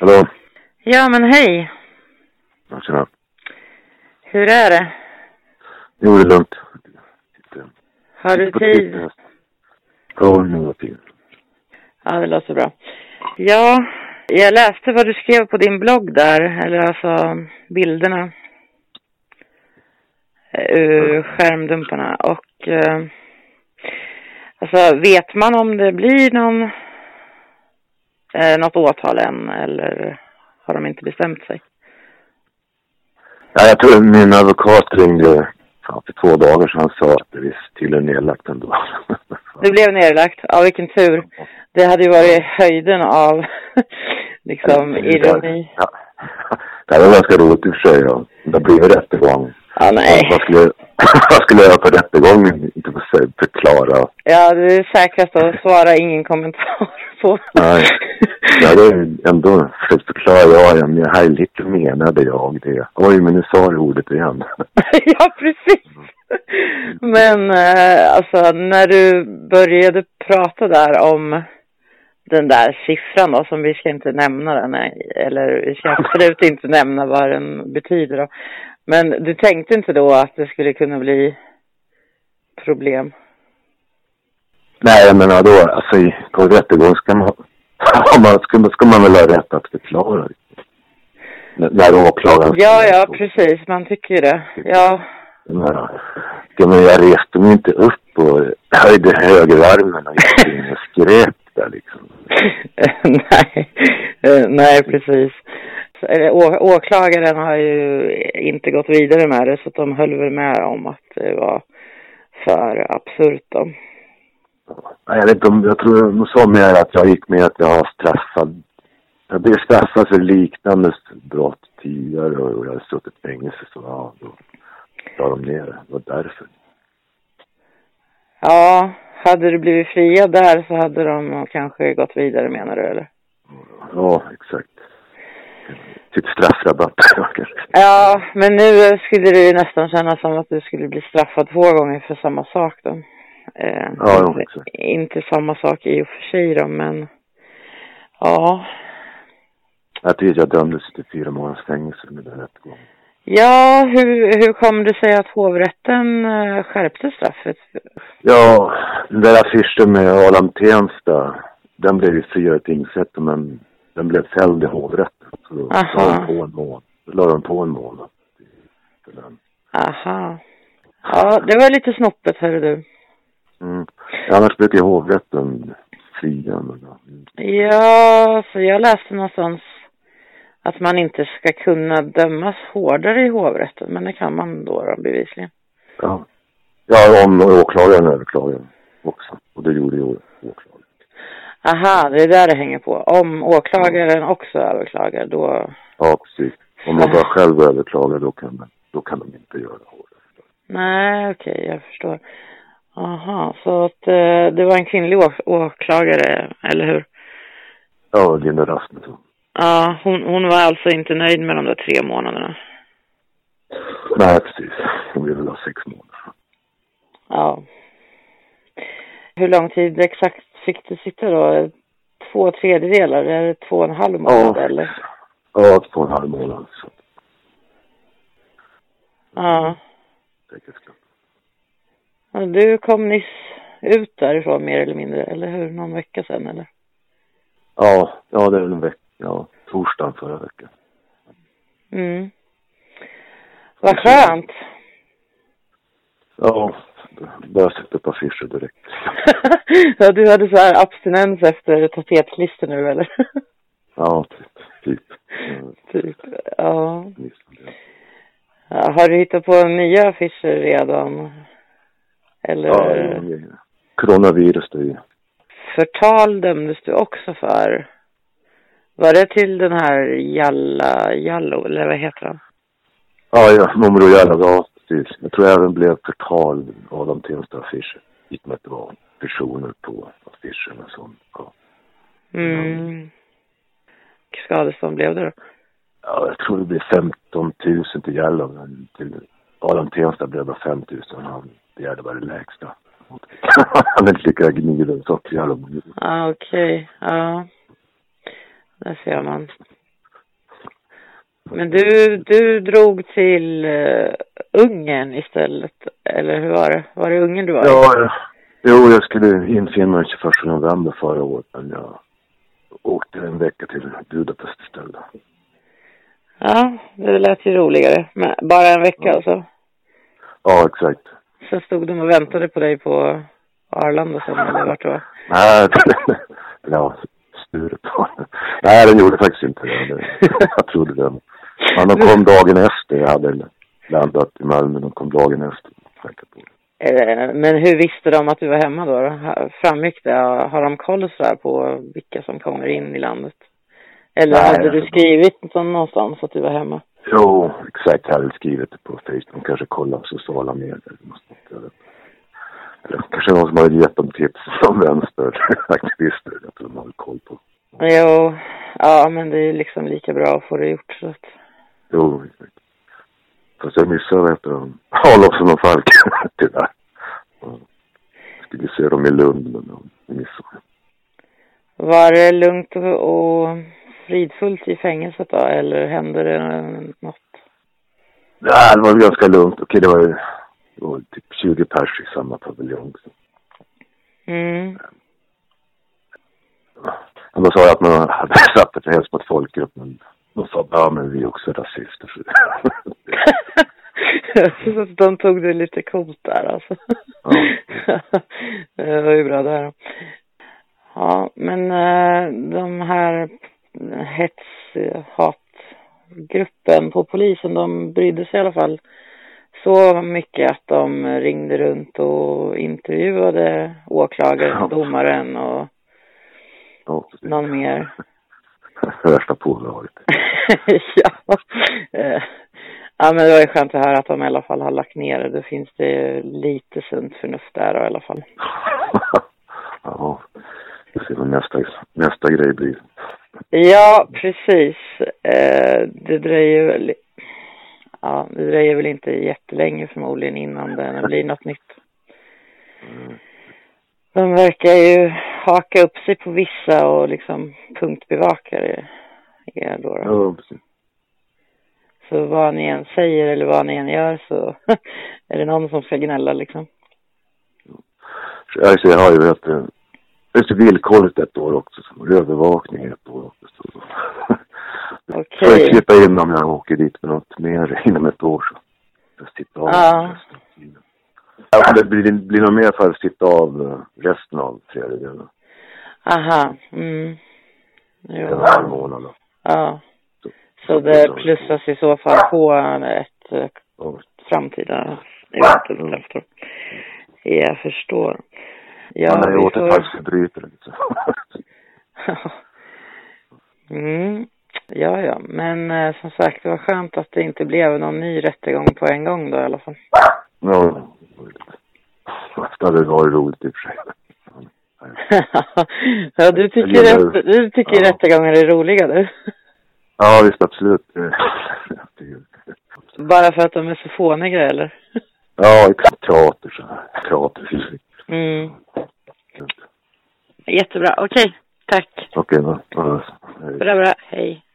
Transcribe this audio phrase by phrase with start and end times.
[0.00, 0.26] Hallå?
[0.84, 1.70] Ja, men hej.
[2.86, 3.06] Tjena.
[4.22, 4.92] Hur är det?
[6.00, 6.54] Jo, det är lugnt.
[7.36, 7.66] Sitter-
[8.16, 9.08] Har du tid?
[10.20, 10.98] Ja, nu har tid.
[12.04, 12.72] Ja, det låter bra.
[13.36, 13.84] Ja,
[14.28, 17.36] jag läste vad du skrev på din blogg där, eller alltså
[17.68, 18.32] bilderna
[20.50, 22.14] eh, ur skärmdumparna.
[22.16, 23.02] Och eh,
[24.58, 26.70] alltså, vet man om det blir någon,
[28.40, 30.20] eh, något åtal än eller
[30.64, 31.60] har de inte bestämt sig?
[33.52, 35.48] Ja, jag tror min advokat ringde
[36.06, 36.80] för två dagar sedan.
[36.80, 38.76] Han sa att det visst tydligen är nedlagt ändå.
[39.62, 40.40] Det blev nerlagt.
[40.42, 41.24] Ja, vilken tur.
[41.74, 43.44] Det hade ju varit höjden av
[44.44, 45.72] liksom ironi.
[45.76, 45.90] Ja.
[46.86, 48.02] Det här var ganska roligt i och för sig.
[48.08, 48.24] Ja.
[48.44, 49.52] Det blev rättegång.
[49.80, 50.20] Ja, nej.
[50.30, 50.58] Vad skulle,
[51.30, 52.70] vad skulle jag göra på rättegången?
[52.74, 52.90] Inte
[53.38, 54.08] förklara.
[54.24, 57.38] Ja, det är säkrast att svara ingen kommentar på.
[57.54, 57.84] Nej.
[58.60, 60.78] Jag hade ändå försökt förklara.
[60.78, 62.86] Ja, men här lite menade jag det.
[62.94, 64.44] Oj, men nu sa du ordet igen.
[65.04, 65.92] ja, precis.
[67.00, 71.42] Men eh, alltså när du började prata där om
[72.30, 74.74] den där siffran då, som vi ska inte nämna den,
[75.16, 78.28] eller vi ska absolut inte nämna vad den betyder då.
[78.86, 81.36] Men du tänkte inte då att det skulle kunna bli
[82.64, 83.12] problem?
[84.80, 87.28] Nej, jag menar då, alltså i- på rättegång ska man,
[88.42, 90.28] ska, ska man väl ha rätt att förklara.
[91.58, 92.54] N- När åklagaren...
[92.58, 94.42] Ja, ja, precis, man tycker ju det.
[94.64, 95.00] Ja,
[96.56, 101.34] ja, men jag reste mig inte upp och höjde högerarmen och gick in och skrek
[101.54, 102.00] där liksom.
[103.30, 103.70] nej,
[104.22, 105.32] Eh, nej precis.
[106.02, 110.56] Eller, å, åklagaren har ju inte gått vidare med det så de höll väl med
[110.64, 111.62] om att det var
[112.44, 113.68] för absurt då.
[115.08, 117.58] Nej, Jag vet inte om, jag tror de sa mer att jag gick med att
[117.58, 118.62] jag har straffad.
[119.28, 120.92] Jag blev straffad för liknande
[121.22, 124.28] brott tidigare och jag har suttit i fängelse så ja, då
[125.18, 125.76] la de ner det.
[125.86, 126.46] Det var därför.
[128.40, 128.90] Ja,
[129.24, 133.08] hade du blivit friad där så hade de kanske gått vidare menar du eller?
[133.94, 134.70] Ja, exakt.
[136.14, 136.94] Typ straffrabatt.
[137.70, 141.60] Ja, men nu skulle det ju nästan kännas som att du skulle bli straffad två
[141.60, 143.02] gånger för samma sak då.
[143.58, 147.08] Eh, Ja, inte, inte samma sak i och för sig då, men
[148.20, 148.66] ja.
[150.02, 152.78] Jag tycker jag dömdes till fyra månaders fängelse med den rättegången.
[153.24, 157.56] Ja, hur, hur kom det sig att hovrätten eh, skärpte straffet?
[158.22, 158.72] Ja,
[159.08, 161.44] den där affischen med Adam Tensta,
[161.76, 163.60] den blev ju friad i tingsrätten men
[163.94, 165.28] den blev fälld i hovrätten.
[165.48, 166.82] Så då la de på en månad.
[167.04, 168.08] Då la de på en månad.
[169.72, 170.38] Aha.
[171.02, 172.82] Ja, det var lite snoppet, hörru du.
[173.60, 173.86] Mm.
[174.30, 175.74] Annars brukar ju hovrätten
[176.20, 176.60] fria.
[176.60, 177.42] Men, ja.
[177.44, 179.60] Ja, så jag läste någonstans
[180.62, 185.02] att man inte ska kunna dömas hårdare i hovrätten, men det kan man då, då
[185.02, 185.50] bevisligen.
[186.02, 186.24] ja.
[186.86, 188.60] ja, om åklagaren överklagar
[189.02, 189.38] också.
[189.54, 190.82] Och det gjorde ju åklagaren.
[191.62, 192.94] Aha, det är där det hänger på.
[192.96, 195.70] Om åklagaren också överklagar, då...
[195.98, 196.58] Ja, precis.
[196.86, 200.44] Om man bara själv överklagar då kan, man, då kan de inte göra hovrätten.
[200.66, 202.18] Nej, okej, jag förstår.
[202.96, 207.04] Aha, så att eh, det var en kvinnlig åklagare, eller hur?
[208.10, 209.16] Ja, Linda Rasmusson.
[209.52, 212.56] Ja, hon, hon var alltså inte nöjd med de där tre månaderna.
[214.18, 214.72] Nej, precis.
[215.14, 216.18] Hon vill väl ha sex månader.
[217.28, 217.62] Ja.
[219.36, 221.70] Hur lång tid exakt fick du sitta då?
[222.32, 223.24] Två tredjedelar?
[223.24, 225.02] Eller två och en halv månad eller?
[225.52, 226.66] Ja, två och en halv månad.
[226.72, 226.88] Så
[229.34, 229.74] Ja.
[230.50, 230.96] säkerhetsklass.
[232.36, 233.24] Och Du kom nyss
[233.80, 235.70] ut därifrån mer eller mindre, eller hur?
[235.70, 236.66] Någon vecka sedan eller?
[237.76, 238.96] Ja, ja det är väl en vecka.
[239.18, 240.68] Ja, torsdagen förra veckan.
[241.92, 242.30] Mm.
[243.80, 244.50] Vad skönt.
[246.36, 246.76] Ja,
[247.46, 248.86] började sätta upp affischer direkt.
[249.98, 253.08] ja, du hade så här abstinens efter tapetklister nu eller?
[253.98, 254.58] Ja, typ.
[254.84, 255.02] Typ.
[255.92, 256.16] Typ.
[256.56, 257.04] Ja.
[258.68, 258.92] ja.
[258.92, 261.30] Har du hittat på nya affischer redan?
[262.48, 262.68] Eller?
[262.68, 263.56] Ja,
[263.94, 264.96] coronavirus det är ju.
[265.74, 267.90] Förtal dömdes du också för.
[268.94, 272.38] Var det till den här Jalla, Jallo, eller vad heter han?
[273.30, 275.16] Ja, ja, Momro Jalla, ja, precis.
[275.20, 278.00] Jag tror även blev förtal av de Tensta affischer.
[278.28, 281.52] Gick med att det var personer på affischerna som, ja.
[282.32, 283.10] Mm.
[284.44, 285.30] Skadestånd blev det då?
[286.02, 289.14] Ja, jag tror det blev 15 000 till Jalla, men till
[289.58, 291.02] Adam Tensta blev det 5 000.
[291.22, 292.74] Han begärde bara det lägsta.
[293.96, 295.20] Han inte lyckades gnida så.
[295.30, 296.90] Ja, okej.
[297.00, 297.46] Ja.
[298.78, 299.48] Där ser man.
[301.50, 304.14] Men du, du drog till uh,
[304.52, 305.72] Ungern istället,
[306.04, 306.84] eller hur var det?
[306.94, 308.10] Var det Ungern du var Ja,
[308.62, 311.98] jo, jag skulle infinna mig 21 november förra året, men jag
[312.82, 314.96] åkte en vecka till Budapest istället.
[316.38, 318.08] Ja, det lät ju roligare.
[318.14, 319.44] Men bara en vecka alltså?
[320.42, 321.08] Ja, exakt.
[321.50, 323.22] Sen stod de och väntade på dig på
[323.70, 325.02] Arlanda sen, eller vart det var?
[325.28, 325.68] Nej,
[326.70, 326.94] ja,
[327.48, 328.26] Stureplan.
[328.62, 330.06] Nej, den gjorde faktiskt inte det.
[330.56, 331.10] Jag trodde det.
[331.76, 332.96] Men de kom dagen efter.
[332.96, 333.48] Jag hade
[333.88, 334.80] landat i Malmö.
[334.80, 335.70] De kom dagen efter.
[336.78, 339.18] Eh, men hur visste de att du var hemma då?
[339.62, 340.12] Framgick det?
[340.52, 343.34] Har de koll så på vilka som kommer in i landet?
[344.14, 346.80] Eller Nej, hade du skrivit någonstans att du var hemma?
[347.10, 348.04] Jo, exakt.
[348.08, 349.46] Jag hade skrivit det på Facebook.
[349.46, 350.96] Kanske kolla sociala medier.
[352.88, 356.32] Eller kanske någon som hade gett dem tips som vänsteraktivister.
[356.42, 357.38] Jag tror de hade koll på.
[357.80, 358.34] Jo,
[358.78, 361.26] ja men det är liksom lika bra att få det gjort så att...
[361.92, 362.52] Jo, exakt.
[363.62, 365.84] Fast jag missade ett av Adolfsson och Falk,
[366.36, 366.68] tyvärr.
[367.40, 367.60] Jag
[368.48, 370.60] skulle se dem i Lund, men jag missade.
[371.76, 373.48] Var det lugnt och
[374.06, 376.38] fridfullt i fängelset då, eller hände det
[377.00, 377.16] något?
[378.38, 379.60] Nej, det var ganska lugnt.
[379.60, 380.06] Okej, det var,
[380.74, 382.92] det var typ 20 pers i samma paviljong.
[384.26, 384.78] Mm.
[387.32, 389.98] De sa att man hade satt ett hets mot folkgrupp, men
[390.34, 392.10] de sa ja men vi är också rasister.
[394.64, 396.76] Så de tog det lite coolt där alltså.
[397.22, 398.00] Ja.
[398.76, 399.72] det var ju bra där.
[400.94, 403.28] Ja, men eh, de här
[404.06, 404.44] hets,
[405.10, 408.80] hatgruppen på polisen, de brydde sig i alla fall
[409.64, 414.66] så mycket att de ringde runt och intervjuade åklagaren, ja.
[414.66, 415.68] domaren och
[416.86, 417.94] ja, någon mer.
[419.04, 419.92] Värsta pådraget.
[420.96, 421.36] ja.
[421.92, 422.22] Eh,
[422.96, 424.94] ja, men det var ju skönt att höra att de i alla fall har lagt
[424.94, 425.28] ner det.
[425.28, 428.24] Då finns det lite sunt förnuft där då, i alla fall.
[429.82, 430.20] ja,
[430.92, 431.62] vi ser vad nästa,
[431.92, 432.80] nästa grej blir.
[433.58, 434.76] Ja, precis.
[435.22, 436.94] Eh, det dröjer väl,
[438.00, 441.72] ja, det dröjer väl inte jättelänge förmodligen innan det blir något nytt.
[444.12, 445.08] De verkar ju
[445.44, 448.86] haka upp sig på vissa och liksom punktbevaka det
[449.54, 449.98] er då.
[450.04, 450.58] Ja, precis.
[452.08, 454.56] Så vad ni än säger eller vad ni än gör så
[455.28, 456.66] är det någon som ska gnälla liksom.
[458.54, 459.75] Jag har ju vet
[460.36, 461.82] det är villkorligt ett år också.
[462.10, 463.46] Övervakning ett år också.
[465.08, 465.20] Okej.
[465.20, 465.48] Okay.
[465.48, 468.58] Får jag klippa in om jag åker dit med något mer inom ett år så.
[469.18, 470.16] Jag sitta av ja.
[471.50, 475.28] Ja, det blir, blir nog mer för att sitta av eh, resten av tredjedelen.
[476.04, 477.16] Aha, mm.
[478.08, 478.26] Jo.
[478.26, 479.14] En halv månad då.
[479.42, 479.80] Ja.
[480.22, 480.30] Så,
[480.66, 482.52] så det plussas i så fall på
[482.84, 483.48] ett eh,
[483.78, 484.00] ja.
[484.28, 484.98] framtida
[485.32, 486.24] eventuellt mm.
[487.22, 488.20] Jag förstår.
[488.94, 490.72] Ja, Han är återfallsförbrytare liksom.
[493.70, 494.26] mm.
[494.66, 495.18] Ja, ja.
[495.24, 498.86] Men eh, som sagt, det var skönt att det inte blev någon ny rättegång på
[498.86, 499.76] en gång då i alla fall.
[500.40, 500.88] Ja.
[502.58, 503.76] Det hade varit roligt i och för sig.
[506.16, 507.90] ja, du tycker, gillar, rätt, du tycker ja.
[507.90, 509.08] rättegångar är roliga du?
[509.98, 510.86] Ja, visst absolut.
[512.96, 514.74] Bara för att de är så fåniga eller?
[515.36, 515.74] Ja,
[516.06, 517.02] teater så här.
[517.08, 517.82] Teaterfysik.
[518.08, 518.54] Mm.
[520.46, 521.24] Jättebra, okej.
[521.24, 521.32] Okay.
[521.66, 522.08] Tack.
[522.16, 523.02] Okej, okay, då.
[523.58, 523.94] Bra, bra.
[523.98, 524.45] Hej.